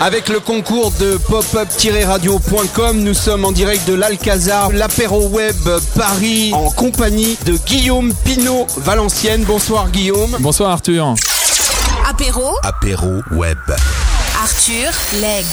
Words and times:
Avec 0.00 0.28
le 0.28 0.40
concours 0.40 0.92
de 1.00 1.16
pop-up-radio.com, 1.16 3.00
nous 3.00 3.14
sommes 3.14 3.44
en 3.44 3.52
direct 3.52 3.88
de 3.88 3.94
l'Alcazar, 3.94 4.70
l'apéro 4.70 5.28
web 5.28 5.56
Paris, 5.96 6.52
en 6.52 6.70
compagnie 6.70 7.38
de 7.46 7.56
Guillaume 7.66 8.12
Pinot 8.24 8.66
Valenciennes. 8.76 9.44
Bonsoir 9.44 9.88
Guillaume. 9.90 10.36
Bonsoir 10.40 10.70
Arthur. 10.70 11.14
Apéro, 12.08 12.56
Apéro 12.62 13.22
web. 13.32 13.58
Arthur, 14.46 14.92
Leg. 15.20 15.44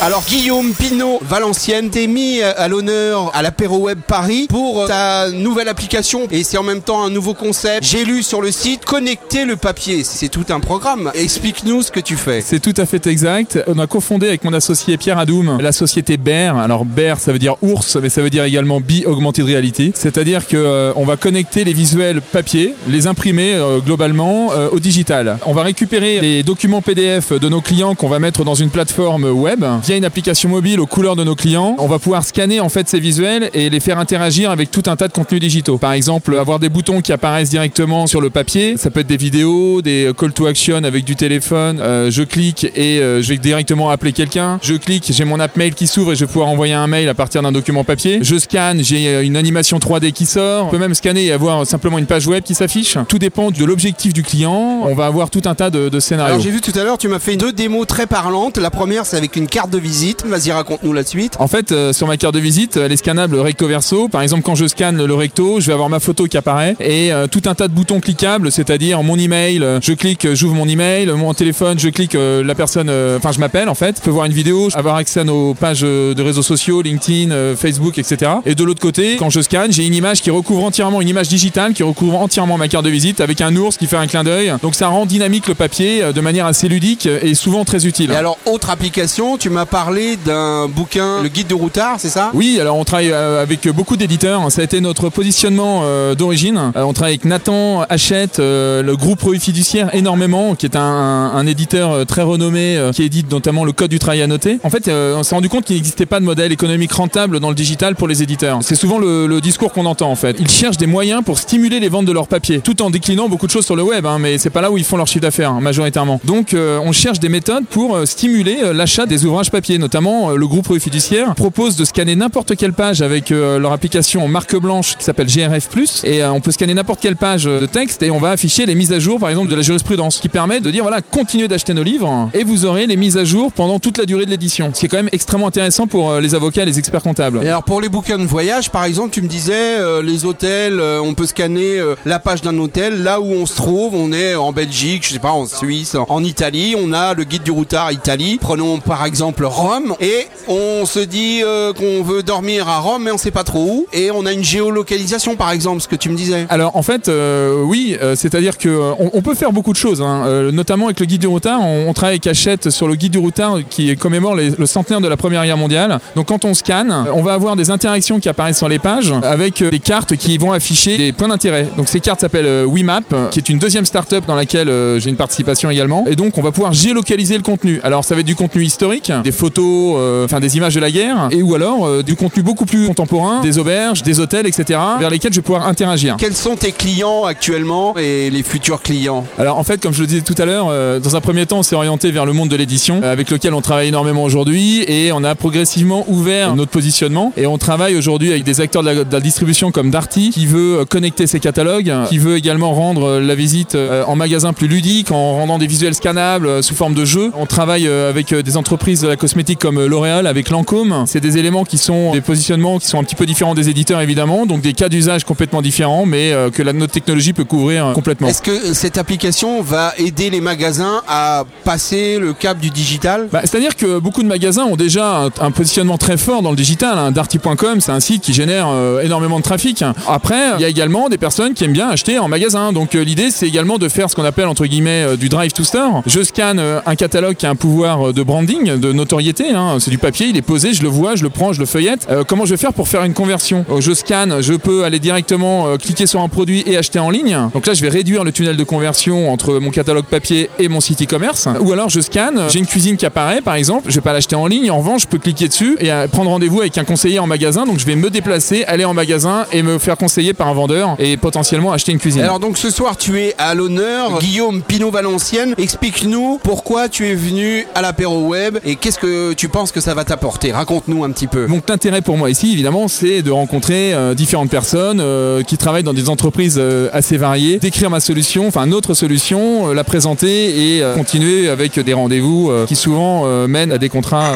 Alors 0.00 0.24
Guillaume 0.26 0.72
Pinot 0.72 1.20
Valenciennes, 1.22 1.88
t'es 1.90 2.08
mis 2.08 2.42
à 2.42 2.66
l'honneur 2.66 3.30
à 3.32 3.42
l'apéro 3.42 3.78
web 3.78 4.00
Paris 4.04 4.48
pour 4.48 4.88
ta 4.88 5.30
nouvelle 5.30 5.68
application 5.68 6.26
et 6.32 6.42
c'est 6.42 6.58
en 6.58 6.64
même 6.64 6.80
temps 6.80 7.04
un 7.04 7.10
nouveau 7.10 7.34
concept. 7.34 7.84
J'ai 7.84 8.04
lu 8.04 8.24
sur 8.24 8.40
le 8.40 8.50
site 8.50 8.84
connecter 8.84 9.44
le 9.44 9.54
papier, 9.54 10.02
c'est 10.02 10.28
tout 10.28 10.46
un 10.48 10.58
programme. 10.58 11.12
Explique-nous 11.14 11.82
ce 11.82 11.92
que 11.92 12.00
tu 12.00 12.16
fais. 12.16 12.40
C'est 12.40 12.58
tout 12.58 12.74
à 12.76 12.86
fait 12.86 13.06
exact. 13.06 13.60
On 13.68 13.78
a 13.78 13.86
cofondé 13.86 14.26
avec 14.26 14.42
mon 14.42 14.52
associé 14.52 14.96
Pierre 14.96 15.18
Adoum 15.18 15.60
la 15.60 15.70
société 15.70 16.16
Bear. 16.16 16.58
Alors 16.58 16.84
Bear, 16.84 17.20
ça 17.20 17.30
veut 17.30 17.38
dire 17.38 17.54
ours, 17.62 17.96
mais 18.02 18.08
ça 18.08 18.20
veut 18.20 18.30
dire 18.30 18.42
également 18.42 18.80
Be 18.80 19.06
Augmented 19.06 19.44
Reality. 19.44 19.92
C'est-à-dire 19.94 20.48
que 20.48 20.56
euh, 20.56 20.92
on 20.96 21.04
va 21.04 21.16
connecter 21.16 21.62
les 21.62 21.72
visuels 21.72 22.20
papier, 22.20 22.74
les 22.88 23.06
imprimer 23.06 23.54
euh, 23.54 23.78
globalement 23.78 24.50
euh, 24.52 24.70
au 24.72 24.80
digital. 24.80 25.38
On 25.46 25.52
va 25.52 25.62
récupérer 25.62 26.20
les 26.20 26.42
documents 26.42 26.82
PDF 26.82 27.32
de 27.32 27.48
nos 27.48 27.60
clients 27.60 27.94
qu'on 27.94 28.07
va 28.08 28.18
mettre 28.18 28.44
dans 28.44 28.54
une 28.54 28.70
plateforme 28.70 29.24
web 29.24 29.64
via 29.82 29.96
une 29.96 30.04
application 30.04 30.48
mobile 30.48 30.80
aux 30.80 30.86
couleurs 30.86 31.16
de 31.16 31.24
nos 31.24 31.34
clients. 31.34 31.76
On 31.78 31.86
va 31.86 31.98
pouvoir 31.98 32.24
scanner 32.24 32.60
en 32.60 32.68
fait 32.68 32.88
ces 32.88 33.00
visuels 33.00 33.50
et 33.54 33.70
les 33.70 33.80
faire 33.80 33.98
interagir 33.98 34.50
avec 34.50 34.70
tout 34.70 34.82
un 34.86 34.96
tas 34.96 35.08
de 35.08 35.12
contenus 35.12 35.40
digitaux. 35.40 35.78
Par 35.78 35.92
exemple, 35.92 36.36
avoir 36.38 36.58
des 36.58 36.68
boutons 36.68 37.00
qui 37.00 37.12
apparaissent 37.12 37.50
directement 37.50 38.06
sur 38.06 38.20
le 38.20 38.30
papier. 38.30 38.76
Ça 38.76 38.90
peut 38.90 39.00
être 39.00 39.06
des 39.06 39.16
vidéos, 39.16 39.82
des 39.82 40.10
call 40.18 40.32
to 40.32 40.46
action 40.46 40.84
avec 40.84 41.04
du 41.04 41.16
téléphone. 41.16 41.80
Euh, 41.80 42.10
je 42.10 42.22
clique 42.22 42.64
et 42.76 43.00
euh, 43.00 43.22
je 43.22 43.28
vais 43.28 43.38
directement 43.38 43.90
appeler 43.90 44.12
quelqu'un. 44.12 44.58
Je 44.62 44.74
clique, 44.74 45.10
j'ai 45.10 45.24
mon 45.24 45.40
app 45.40 45.56
mail 45.56 45.74
qui 45.74 45.86
s'ouvre 45.86 46.12
et 46.12 46.16
je 46.16 46.24
vais 46.24 46.30
pouvoir 46.30 46.48
envoyer 46.48 46.74
un 46.74 46.86
mail 46.86 47.08
à 47.08 47.14
partir 47.14 47.42
d'un 47.42 47.52
document 47.52 47.84
papier. 47.84 48.20
Je 48.22 48.38
scanne, 48.38 48.82
j'ai 48.82 49.08
euh, 49.08 49.24
une 49.24 49.36
animation 49.36 49.78
3D 49.78 50.12
qui 50.12 50.26
sort. 50.26 50.66
On 50.66 50.70
peut 50.70 50.78
même 50.78 50.94
scanner 50.94 51.26
et 51.26 51.32
avoir 51.32 51.66
simplement 51.66 51.98
une 51.98 52.06
page 52.06 52.26
web 52.26 52.42
qui 52.42 52.54
s'affiche. 52.54 52.96
Tout 53.08 53.18
dépend 53.18 53.50
de 53.50 53.64
l'objectif 53.64 54.12
du 54.12 54.22
client. 54.22 54.82
On 54.84 54.94
va 54.94 55.06
avoir 55.06 55.30
tout 55.30 55.42
un 55.44 55.54
tas 55.54 55.70
de, 55.70 55.88
de 55.88 56.00
scénarios. 56.00 56.34
Alors 56.34 56.42
j'ai 56.42 56.50
vu 56.50 56.60
tout 56.60 56.78
à 56.78 56.84
l'heure, 56.84 56.98
tu 56.98 57.08
m'as 57.08 57.18
fait 57.18 57.36
deux 57.36 57.52
démos 57.52 57.86
très 57.86 57.97
parlantes. 58.06 58.58
La 58.58 58.70
première, 58.70 59.06
c'est 59.06 59.16
avec 59.16 59.36
une 59.36 59.46
carte 59.46 59.70
de 59.70 59.78
visite. 59.78 60.24
Vas-y, 60.26 60.52
raconte-nous 60.52 60.92
la 60.92 61.04
suite. 61.04 61.34
En 61.38 61.48
fait, 61.48 61.72
euh, 61.72 61.92
sur 61.92 62.06
ma 62.06 62.16
carte 62.16 62.34
de 62.34 62.40
visite, 62.40 62.76
elle 62.76 62.92
est 62.92 62.96
scannable 62.96 63.36
recto 63.36 63.66
verso. 63.66 64.08
Par 64.08 64.22
exemple, 64.22 64.42
quand 64.42 64.54
je 64.54 64.66
scanne 64.66 65.04
le 65.04 65.14
recto, 65.14 65.60
je 65.60 65.66
vais 65.66 65.72
avoir 65.72 65.88
ma 65.88 66.00
photo 66.00 66.26
qui 66.26 66.36
apparaît 66.36 66.76
et 66.80 67.12
euh, 67.12 67.26
tout 67.26 67.42
un 67.46 67.54
tas 67.54 67.68
de 67.68 67.72
boutons 67.72 68.00
cliquables, 68.00 68.50
c'est-à-dire 68.50 69.02
mon 69.02 69.18
email, 69.18 69.62
euh, 69.62 69.78
je 69.82 69.92
clique, 69.92 70.24
euh, 70.24 70.34
j'ouvre 70.34 70.54
mon 70.54 70.68
email, 70.68 71.06
mon 71.06 71.34
téléphone, 71.34 71.78
je 71.78 71.88
clique, 71.88 72.14
la 72.14 72.54
personne, 72.54 72.90
enfin 73.16 73.32
je 73.32 73.38
m'appelle 73.38 73.68
en 73.68 73.74
fait, 73.74 73.96
je 73.98 74.02
peux 74.02 74.10
voir 74.10 74.26
une 74.26 74.32
vidéo, 74.32 74.68
avoir 74.74 74.96
accès 74.96 75.20
à 75.20 75.24
nos 75.24 75.54
pages 75.54 75.80
de 75.82 76.22
réseaux 76.22 76.42
sociaux, 76.42 76.82
LinkedIn, 76.82 77.54
Facebook, 77.56 77.98
etc. 77.98 78.32
Et 78.46 78.54
de 78.54 78.64
l'autre 78.64 78.80
côté, 78.80 79.16
quand 79.16 79.30
je 79.30 79.40
scanne, 79.40 79.72
j'ai 79.72 79.86
une 79.86 79.94
image 79.94 80.22
qui 80.22 80.30
recouvre 80.30 80.64
entièrement, 80.64 81.00
une 81.00 81.08
image 81.08 81.28
digitale 81.28 81.72
qui 81.72 81.82
recouvre 81.82 82.18
entièrement 82.20 82.56
ma 82.56 82.68
carte 82.68 82.84
de 82.84 82.90
visite 82.90 83.20
avec 83.20 83.40
un 83.40 83.54
ours 83.56 83.76
qui 83.76 83.86
fait 83.86 83.96
un 83.96 84.06
clin 84.06 84.24
d'œil. 84.24 84.52
Donc 84.62 84.74
ça 84.74 84.88
rend 84.88 85.06
dynamique 85.06 85.48
le 85.48 85.54
papier 85.54 86.12
de 86.12 86.20
manière 86.20 86.46
assez 86.46 86.68
ludique 86.68 87.06
et 87.06 87.34
souvent 87.34 87.64
très 87.64 87.77
utile. 87.84 88.10
Et 88.10 88.14
alors, 88.14 88.38
autre 88.46 88.70
application, 88.70 89.36
tu 89.38 89.50
m'as 89.50 89.66
parlé 89.66 90.16
d'un 90.16 90.68
bouquin, 90.68 91.22
le 91.22 91.28
guide 91.28 91.48
de 91.48 91.54
routard, 91.54 91.96
c'est 91.98 92.08
ça? 92.08 92.30
Oui, 92.34 92.58
alors 92.60 92.76
on 92.76 92.84
travaille 92.84 93.10
euh, 93.10 93.42
avec 93.42 93.68
beaucoup 93.68 93.96
d'éditeurs. 93.96 94.50
Ça 94.50 94.60
a 94.60 94.64
été 94.64 94.80
notre 94.80 95.08
positionnement 95.08 95.82
euh, 95.84 96.14
d'origine. 96.14 96.72
Euh, 96.76 96.82
on 96.82 96.92
travaille 96.92 97.14
avec 97.14 97.24
Nathan 97.24 97.82
Hachette, 97.88 98.38
le 98.38 98.94
groupe 98.94 99.22
Revue 99.22 99.40
Fiduciaire 99.40 99.94
énormément, 99.94 100.54
qui 100.54 100.66
est 100.66 100.76
un, 100.76 100.80
un 100.82 101.46
éditeur 101.46 102.06
très 102.06 102.22
renommé 102.22 102.78
qui 102.94 103.02
édite 103.02 103.30
notamment 103.30 103.64
le 103.64 103.72
code 103.72 103.90
du 103.90 103.98
travail 103.98 104.22
annoté. 104.22 104.58
En 104.62 104.70
fait, 104.70 104.88
on 104.88 105.22
s'est 105.22 105.34
rendu 105.34 105.48
compte 105.48 105.64
qu'il 105.64 105.76
n'existait 105.76 106.06
pas 106.06 106.20
de 106.20 106.24
modèle 106.24 106.52
économique 106.52 106.92
rentable 106.92 107.40
dans 107.40 107.48
le 107.48 107.54
digital 107.54 107.94
pour 107.94 108.08
les 108.08 108.22
éditeurs. 108.22 108.58
C'est 108.62 108.74
souvent 108.74 108.98
le, 108.98 109.26
le 109.26 109.40
discours 109.40 109.72
qu'on 109.72 109.86
entend 109.86 110.10
en 110.10 110.16
fait. 110.16 110.36
Ils 110.38 110.50
cherchent 110.50 110.76
des 110.76 110.86
moyens 110.86 111.22
pour 111.24 111.38
stimuler 111.38 111.80
les 111.80 111.88
ventes 111.88 112.06
de 112.06 112.12
leur 112.12 112.28
papier, 112.28 112.60
tout 112.60 112.82
en 112.82 112.90
déclinant 112.90 113.28
beaucoup 113.28 113.46
de 113.46 113.52
choses 113.52 113.64
sur 113.64 113.76
le 113.76 113.82
web, 113.82 114.06
hein, 114.06 114.18
mais 114.18 114.38
c'est 114.38 114.50
pas 114.50 114.60
là 114.60 114.70
où 114.70 114.78
ils 114.78 114.84
font 114.84 114.96
leur 114.96 115.06
chiffre 115.06 115.22
d'affaires 115.22 115.50
hein, 115.50 115.60
majoritairement. 115.60 116.20
Donc, 116.24 116.54
euh, 116.54 116.78
on 116.84 116.92
cherche 116.92 117.18
des 117.20 117.28
méthodes 117.28 117.64
pour 117.68 117.96
euh, 117.96 118.06
stimuler 118.06 118.58
euh, 118.62 118.72
l'achat 118.72 119.06
des 119.06 119.24
ouvrages 119.24 119.50
papier, 119.50 119.78
notamment 119.78 120.30
euh, 120.30 120.36
le 120.36 120.46
groupe 120.46 120.66
Revue 120.68 120.80
Fiduciaire 120.80 121.34
propose 121.34 121.76
de 121.76 121.84
scanner 121.84 122.16
n'importe 122.16 122.56
quelle 122.56 122.72
page 122.72 123.02
avec 123.02 123.30
leur 123.30 123.72
application 123.72 124.24
en 124.24 124.28
marque 124.28 124.56
blanche 124.56 124.96
qui 124.96 125.04
s'appelle 125.04 125.26
GRF+, 125.26 125.68
et 126.04 126.24
on 126.24 126.40
peut 126.40 126.52
scanner 126.52 126.74
n'importe 126.74 127.00
quelle 127.00 127.16
page 127.16 127.44
de 127.44 127.66
texte 127.66 128.02
et 128.02 128.10
on 128.10 128.18
va 128.18 128.30
afficher 128.30 128.66
les 128.66 128.74
mises 128.74 128.92
à 128.92 128.98
jour 128.98 129.20
par 129.20 129.30
exemple 129.30 129.50
de 129.50 129.56
la 129.56 129.62
jurisprudence 129.62 130.18
qui 130.18 130.28
permet 130.28 130.60
de 130.60 130.70
dire 130.70 130.82
voilà 130.82 131.02
continuez 131.02 131.48
d'acheter 131.48 131.74
nos 131.74 131.82
livres 131.82 132.30
et 132.34 132.44
vous 132.44 132.64
aurez 132.64 132.86
les 132.86 132.96
mises 132.96 133.16
à 133.16 133.24
jour 133.24 133.52
pendant 133.52 133.78
toute 133.78 133.98
la 133.98 134.04
durée 134.04 134.24
de 134.24 134.30
l'édition 134.30 134.70
ce 134.72 134.80
qui 134.80 134.86
est 134.86 134.88
quand 134.88 134.96
même 134.96 135.10
extrêmement 135.12 135.48
intéressant 135.48 135.86
pour 135.86 136.14
les 136.16 136.34
avocats 136.34 136.62
et 136.62 136.66
les 136.66 136.78
experts 136.78 137.02
comptables 137.02 137.40
Et 137.42 137.48
alors 137.48 137.64
pour 137.64 137.80
les 137.80 137.88
bouquins 137.88 138.18
de 138.18 138.24
voyage, 138.24 138.70
par 138.70 138.84
exemple, 138.84 139.10
tu 139.10 139.22
me 139.22 139.28
disais 139.28 140.02
les 140.02 140.24
hôtels, 140.24 140.80
on 140.80 141.14
peut 141.14 141.26
scanner 141.26 141.80
la 142.04 142.18
page 142.18 142.42
d'un 142.42 142.56
hôtel 142.58 143.02
là 143.02 143.20
où 143.20 143.26
on 143.26 143.46
se 143.46 143.54
trouve. 143.54 143.94
On 143.94 144.12
est 144.12 144.34
en 144.34 144.52
Belgique, 144.52 145.06
je 145.06 145.14
sais 145.14 145.18
pas, 145.18 145.32
en 145.32 145.46
Suisse, 145.46 145.96
en 146.08 146.24
Italie. 146.24 146.74
On 146.78 146.92
a 146.92 147.14
le 147.14 147.24
guide 147.24 147.42
du 147.42 147.50
Italie. 147.90 148.38
Prenons 148.40 148.78
par 148.78 149.04
exemple 149.04 149.44
Rome 149.44 149.94
et 150.00 150.26
on 150.48 150.86
se 150.86 151.00
dit 151.00 151.40
euh, 151.44 151.72
qu'on 151.72 152.02
veut 152.02 152.22
dormir 152.22 152.68
à 152.68 152.78
Rome, 152.78 153.02
mais 153.04 153.10
on 153.10 153.18
sait 153.18 153.30
pas 153.30 153.44
trop 153.44 153.64
où. 153.64 153.86
Et 153.92 154.10
on 154.10 154.26
a 154.26 154.32
une 154.32 154.44
géolocalisation, 154.44 155.36
par 155.36 155.50
exemple, 155.50 155.80
ce 155.80 155.88
que 155.88 155.96
tu 155.96 156.08
me 156.08 156.16
disais. 156.16 156.46
Alors 156.48 156.76
en 156.76 156.82
fait, 156.82 157.08
euh, 157.08 157.62
oui, 157.62 157.96
euh, 158.00 158.14
c'est-à-dire 158.16 158.58
que 158.58 158.92
on, 158.98 159.22
peut 159.22 159.34
faire 159.34 159.52
beaucoup 159.52 159.72
de 159.72 159.78
choses, 159.78 160.00
hein. 160.00 160.50
Notamment 160.52 160.86
avec 160.86 161.00
le 161.00 161.06
guide 161.06 161.20
du 161.20 161.26
routard. 161.26 161.60
On, 161.60 161.92
travaille 161.92 162.14
avec 162.14 162.26
Hachette 162.26 162.70
sur 162.70 162.86
le 162.86 162.94
guide 162.94 163.12
du 163.12 163.18
routard 163.18 163.58
qui 163.68 163.94
commémore 163.96 164.36
le 164.36 164.66
centenaire 164.66 165.00
de 165.00 165.08
la 165.08 165.16
Première 165.16 165.44
Guerre 165.44 165.56
mondiale. 165.56 165.98
Donc 166.14 166.28
quand 166.28 166.44
on 166.44 166.54
scanne, 166.54 167.06
on 167.12 167.22
va 167.22 167.34
avoir 167.34 167.56
des 167.56 167.70
interactions 167.70 168.20
qui 168.20 168.28
apparaissent 168.28 168.58
sur 168.58 168.68
les 168.68 168.78
pages 168.78 169.12
avec 169.22 169.62
des 169.62 169.80
cartes 169.80 170.16
qui 170.16 170.38
vont 170.38 170.52
afficher 170.52 170.96
des 170.96 171.12
points 171.12 171.28
d'intérêt. 171.28 171.66
Donc 171.76 171.88
ces 171.88 172.00
cartes 172.00 172.20
s'appellent 172.20 172.66
WeMap, 172.66 173.30
qui 173.30 173.38
est 173.38 173.48
une 173.48 173.58
deuxième 173.58 173.84
start-up 173.84 174.24
dans 174.26 174.36
laquelle 174.36 174.70
j'ai 174.98 175.10
une 175.10 175.16
participation 175.16 175.70
également. 175.70 176.04
Et 176.06 176.16
donc 176.16 176.38
on 176.38 176.42
va 176.42 176.52
pouvoir 176.52 176.72
géolocaliser 176.72 177.36
le 177.36 177.42
contenu. 177.48 177.80
Alors 177.82 178.04
ça 178.04 178.14
va 178.14 178.20
être 178.20 178.26
du 178.26 178.34
contenu 178.34 178.62
historique, 178.62 179.10
des 179.24 179.32
photos, 179.32 179.94
euh, 179.96 180.26
enfin 180.26 180.38
des 180.38 180.58
images 180.58 180.74
de 180.74 180.80
la 180.80 180.90
guerre, 180.90 181.28
et 181.30 181.42
ou 181.42 181.54
alors 181.54 181.86
euh, 181.86 182.02
du 182.02 182.14
contenu 182.14 182.42
beaucoup 182.42 182.66
plus 182.66 182.86
contemporain, 182.86 183.40
des 183.40 183.56
auberges, 183.56 184.02
des 184.02 184.20
hôtels, 184.20 184.46
etc. 184.46 184.78
vers 185.00 185.08
lesquels 185.08 185.32
je 185.32 185.38
vais 185.38 185.42
pouvoir 185.42 185.66
interagir. 185.66 186.16
Quels 186.18 186.36
sont 186.36 186.56
tes 186.56 186.72
clients 186.72 187.24
actuellement 187.24 187.96
et 187.96 188.28
les 188.28 188.42
futurs 188.42 188.82
clients? 188.82 189.24
Alors 189.38 189.56
en 189.56 189.64
fait, 189.64 189.80
comme 189.80 189.94
je 189.94 190.02
le 190.02 190.06
disais 190.06 190.20
tout 190.20 190.34
à 190.36 190.44
l'heure, 190.44 190.66
euh, 190.68 191.00
dans 191.00 191.16
un 191.16 191.22
premier 191.22 191.46
temps, 191.46 191.60
on 191.60 191.62
s'est 191.62 191.74
orienté 191.74 192.10
vers 192.10 192.26
le 192.26 192.34
monde 192.34 192.50
de 192.50 192.56
l'édition, 192.56 193.00
avec 193.02 193.30
lequel 193.30 193.54
on 193.54 193.62
travaille 193.62 193.88
énormément 193.88 194.24
aujourd'hui, 194.24 194.84
et 194.86 195.10
on 195.12 195.24
a 195.24 195.34
progressivement 195.34 196.04
ouvert 196.06 196.54
notre 196.54 196.70
positionnement. 196.70 197.32
Et 197.38 197.46
on 197.46 197.56
travaille 197.56 197.96
aujourd'hui 197.96 198.30
avec 198.30 198.44
des 198.44 198.60
acteurs 198.60 198.82
de 198.82 198.90
la, 198.90 199.04
de 199.04 199.12
la 199.12 199.20
distribution 199.20 199.70
comme 199.70 199.90
Darty, 199.90 200.30
qui 200.30 200.44
veut 200.44 200.84
connecter 200.84 201.26
ses 201.26 201.40
catalogues, 201.40 201.90
qui 202.10 202.18
veut 202.18 202.36
également 202.36 202.74
rendre 202.74 203.18
la 203.20 203.34
visite 203.34 203.74
en 204.06 204.16
magasin 204.16 204.52
plus 204.52 204.68
ludique, 204.68 205.12
en 205.12 205.32
rendant 205.32 205.56
des 205.56 205.66
visuels 205.66 205.94
scannables 205.94 206.62
sous 206.62 206.74
forme 206.74 206.92
de 206.92 207.06
jeux. 207.06 207.32
On 207.40 207.46
travaille 207.46 207.86
euh, 207.86 208.10
avec 208.10 208.32
euh, 208.32 208.42
des 208.42 208.56
entreprises 208.56 209.02
de 209.02 209.08
la 209.08 209.16
cosmétique 209.16 209.60
comme 209.60 209.78
euh, 209.78 209.86
L'Oréal, 209.86 210.26
avec 210.26 210.50
Lancôme. 210.50 211.04
C'est 211.06 211.20
des 211.20 211.38
éléments 211.38 211.64
qui 211.64 211.78
sont 211.78 212.12
des 212.12 212.20
positionnements 212.20 212.78
qui 212.78 212.88
sont 212.88 212.98
un 212.98 213.04
petit 213.04 213.14
peu 213.14 213.26
différents 213.26 213.54
des 213.54 213.68
éditeurs 213.68 214.00
évidemment, 214.00 214.44
donc 214.44 214.60
des 214.60 214.72
cas 214.72 214.88
d'usage 214.88 215.24
complètement 215.24 215.62
différents, 215.62 216.04
mais 216.04 216.32
que 216.52 216.62
la 216.62 216.72
notre 216.72 216.92
technologie 216.92 217.32
peut 217.32 217.44
couvrir 217.44 217.92
complètement. 217.94 218.28
Est-ce 218.28 218.42
que 218.42 218.72
cette 218.74 218.98
application 218.98 219.62
va 219.62 219.92
aider 219.98 220.30
les 220.30 220.40
magasins 220.40 221.02
à 221.06 221.44
passer 221.64 222.18
le 222.18 222.32
cap 222.32 222.58
du 222.58 222.70
digital? 222.70 223.28
Bah, 223.32 223.40
C'est-à-dire 223.44 223.76
que 223.76 223.98
beaucoup 223.98 224.22
de 224.22 224.28
magasins 224.28 224.64
ont 224.64 224.76
déjà 224.76 225.24
un, 225.24 225.30
un 225.40 225.50
positionnement 225.50 225.98
très 225.98 226.16
fort 226.16 226.42
dans 226.42 226.50
le 226.50 226.56
digital. 226.56 226.98
hein. 226.98 227.10
Darty.com, 227.12 227.80
c'est 227.80 227.92
un 227.92 228.00
site 228.00 228.22
qui 228.22 228.32
génère 228.32 228.66
euh, 228.68 229.00
énormément 229.02 229.38
de 229.38 229.44
trafic. 229.44 229.84
Après, 230.08 230.54
il 230.58 230.62
y 230.62 230.64
a 230.64 230.68
également 230.68 231.08
des 231.08 231.18
personnes 231.18 231.54
qui 231.54 231.64
aiment 231.64 231.72
bien 231.72 231.88
acheter 231.88 232.18
en 232.18 232.28
magasin. 232.28 232.72
Donc 232.72 232.94
euh, 232.94 233.02
l'idée, 233.04 233.30
c'est 233.30 233.46
également 233.46 233.78
de 233.78 233.88
faire 233.88 234.10
ce 234.10 234.16
qu'on 234.16 234.24
appelle 234.24 234.46
entre 234.46 234.66
guillemets 234.66 235.04
euh, 235.04 235.16
du 235.16 235.28
drive 235.28 235.52
to 235.52 235.64
store. 235.64 236.02
Je 236.06 236.22
scanne 236.22 236.60
un 236.84 236.94
catalogue 236.96 237.27
qui 237.34 237.46
a 237.46 237.50
un 237.50 237.54
pouvoir 237.56 238.08
euh, 238.08 238.12
de 238.12 238.22
branding, 238.22 238.76
de 238.78 238.92
notoriété. 238.92 239.50
hein. 239.50 239.76
C'est 239.80 239.90
du 239.90 239.98
papier, 239.98 240.26
il 240.28 240.36
est 240.36 240.42
posé, 240.42 240.72
je 240.72 240.82
le 240.82 240.88
vois, 240.88 241.14
je 241.16 241.22
le 241.22 241.30
prends, 241.30 241.52
je 241.52 241.60
le 241.60 241.66
feuillette. 241.66 242.06
Euh, 242.10 242.24
comment 242.26 242.44
je 242.44 242.50
vais 242.50 242.56
faire 242.56 242.72
pour 242.72 242.88
faire 242.88 243.04
une 243.04 243.14
conversion 243.14 243.64
Euh, 243.70 243.80
Je 243.80 243.92
scanne, 243.92 244.40
je 244.40 244.54
peux 244.54 244.84
aller 244.84 244.98
directement 244.98 245.66
euh, 245.68 245.76
cliquer 245.76 246.06
sur 246.06 246.20
un 246.20 246.28
produit 246.28 246.62
et 246.66 246.76
acheter 246.76 246.98
en 246.98 247.10
ligne. 247.10 247.36
Donc 247.54 247.66
là, 247.66 247.74
je 247.74 247.82
vais 247.82 247.88
réduire 247.88 248.24
le 248.24 248.32
tunnel 248.32 248.56
de 248.56 248.64
conversion 248.64 249.30
entre 249.32 249.58
mon 249.58 249.70
catalogue 249.70 250.04
papier 250.04 250.50
et 250.58 250.68
mon 250.68 250.80
site 250.80 251.02
e-commerce. 251.02 251.48
Ou 251.60 251.72
alors 251.72 251.88
je 251.88 252.00
scanne, 252.00 252.42
j'ai 252.50 252.58
une 252.58 252.66
cuisine 252.66 252.96
qui 252.96 253.06
apparaît 253.06 253.40
par 253.40 253.54
exemple, 253.54 253.90
je 253.90 253.94
vais 253.94 254.00
pas 254.00 254.12
l'acheter 254.12 254.36
en 254.36 254.46
ligne. 254.46 254.70
En 254.70 254.78
revanche, 254.78 255.02
je 255.02 255.06
peux 255.06 255.18
cliquer 255.18 255.48
dessus 255.48 255.76
et 255.80 255.90
euh, 255.92 256.06
prendre 256.08 256.30
rendez-vous 256.30 256.60
avec 256.60 256.76
un 256.78 256.84
conseiller 256.84 257.18
en 257.18 257.26
magasin. 257.26 257.66
Donc 257.66 257.78
je 257.78 257.86
vais 257.86 257.96
me 257.96 258.10
déplacer, 258.10 258.64
aller 258.64 258.84
en 258.84 258.94
magasin 258.94 259.46
et 259.52 259.62
me 259.62 259.78
faire 259.78 259.96
conseiller 259.96 260.32
par 260.34 260.48
un 260.48 260.54
vendeur 260.54 260.96
et 260.98 261.16
potentiellement 261.16 261.72
acheter 261.72 261.92
une 261.92 261.98
cuisine. 261.98 262.22
Alors 262.22 262.38
donc 262.40 262.58
ce 262.58 262.70
soir 262.70 262.96
tu 262.96 263.18
es 263.20 263.34
à 263.38 263.54
l'honneur, 263.54 264.18
Guillaume 264.20 264.62
Pinot 264.62 264.90
Valenciennes. 264.90 265.54
Explique-nous 265.58 266.40
pourquoi 266.42 266.88
tu 266.88 267.06
es 267.06 267.14
venu 267.18 267.66
à 267.74 267.82
l'apéro 267.82 268.26
web 268.26 268.58
et 268.64 268.76
qu'est-ce 268.76 268.98
que 268.98 269.32
tu 269.34 269.48
penses 269.48 269.72
que 269.72 269.80
ça 269.80 269.94
va 269.94 270.04
t'apporter? 270.04 270.52
Raconte-nous 270.52 271.04
un 271.04 271.10
petit 271.10 271.26
peu. 271.26 271.46
Donc 271.46 271.68
l'intérêt 271.68 272.00
pour 272.00 272.16
moi 272.16 272.30
ici, 272.30 272.52
évidemment, 272.52 272.88
c'est 272.88 273.22
de 273.22 273.30
rencontrer 273.30 273.92
euh, 273.92 274.14
différentes 274.14 274.50
personnes 274.50 275.00
euh, 275.00 275.42
qui 275.42 275.58
travaillent 275.58 275.82
dans 275.82 275.92
des 275.92 276.08
entreprises 276.08 276.56
euh, 276.58 276.88
assez 276.92 277.16
variées, 277.16 277.58
d'écrire 277.58 277.90
ma 277.90 278.00
solution, 278.00 278.46
enfin 278.48 278.66
notre 278.66 278.94
solution, 278.94 279.70
euh, 279.70 279.74
la 279.74 279.84
présenter 279.84 280.76
et 280.76 280.82
euh, 280.82 280.94
continuer 280.94 281.48
avec 281.48 281.78
des 281.78 281.92
rendez-vous 281.92 282.50
euh, 282.50 282.66
qui 282.66 282.76
souvent 282.76 283.24
euh, 283.26 283.46
mènent 283.46 283.72
à 283.72 283.78
des 283.78 283.88
contrats. 283.88 284.32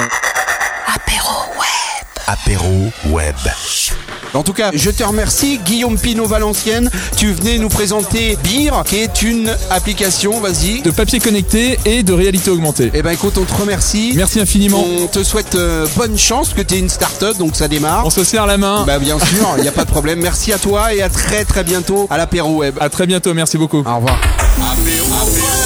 Apéro 0.95 1.35
web. 1.59 2.07
Apéro 2.27 2.91
web. 3.11 3.37
En 4.35 4.43
tout 4.43 4.53
cas, 4.53 4.71
je 4.73 4.91
te 4.91 5.05
remercie, 5.05 5.59
Guillaume 5.65 5.99
Pinot 5.99 6.27
Valenciennes. 6.27 6.91
Tu 7.17 7.33
venais 7.33 7.59
nous 7.59 7.69
présenter 7.69 8.39
Beer, 8.43 8.73
qui 8.87 8.97
est 8.97 9.23
une 9.23 9.55
application, 9.71 10.41
vas-y. 10.41 10.81
de 10.83 10.91
papier 10.91 11.19
connecté 11.19 11.79
et 11.85 12.03
de 12.03 12.13
réalité 12.13 12.51
augmentée. 12.51 12.91
Eh 12.95 13.03
ben 13.03 13.11
écoute, 13.11 13.37
on 13.39 13.45
te 13.45 13.55
remercie. 13.55 14.13
Merci 14.17 14.41
infiniment. 14.41 14.85
On 15.03 15.07
te 15.07 15.23
souhaite 15.23 15.55
euh, 15.55 15.87
bonne 15.97 16.17
chance, 16.19 16.55
que 16.55 16.63
tu 16.63 16.75
es 16.75 16.79
une 16.79 16.89
start-up, 16.89 17.37
donc 17.37 17.57
ça 17.57 17.69
démarre. 17.69 18.07
On 18.07 18.11
se 18.11 18.25
serre 18.25 18.47
la 18.47 18.57
main. 18.57 18.85
Bah 18.87 18.99
bien 18.99 19.19
sûr, 19.19 19.49
il 19.59 19.63
n'y 19.63 19.69
a 19.69 19.73
pas 19.73 19.85
de 19.85 19.91
problème. 19.91 20.21
Merci 20.21 20.53
à 20.53 20.59
toi 20.59 20.95
et 20.95 21.03
à 21.03 21.09
très 21.09 21.45
très 21.45 21.65
bientôt 21.65 22.07
à 22.11 22.17
l'apéro 22.17 22.57
web. 22.57 22.77
À 22.81 22.89
très 22.89 23.07
bientôt, 23.07 23.35
merci 23.35 23.59
beaucoup. 23.59 23.79
Au 23.79 23.97
revoir. 23.97 24.19
Apéro. 24.59 25.62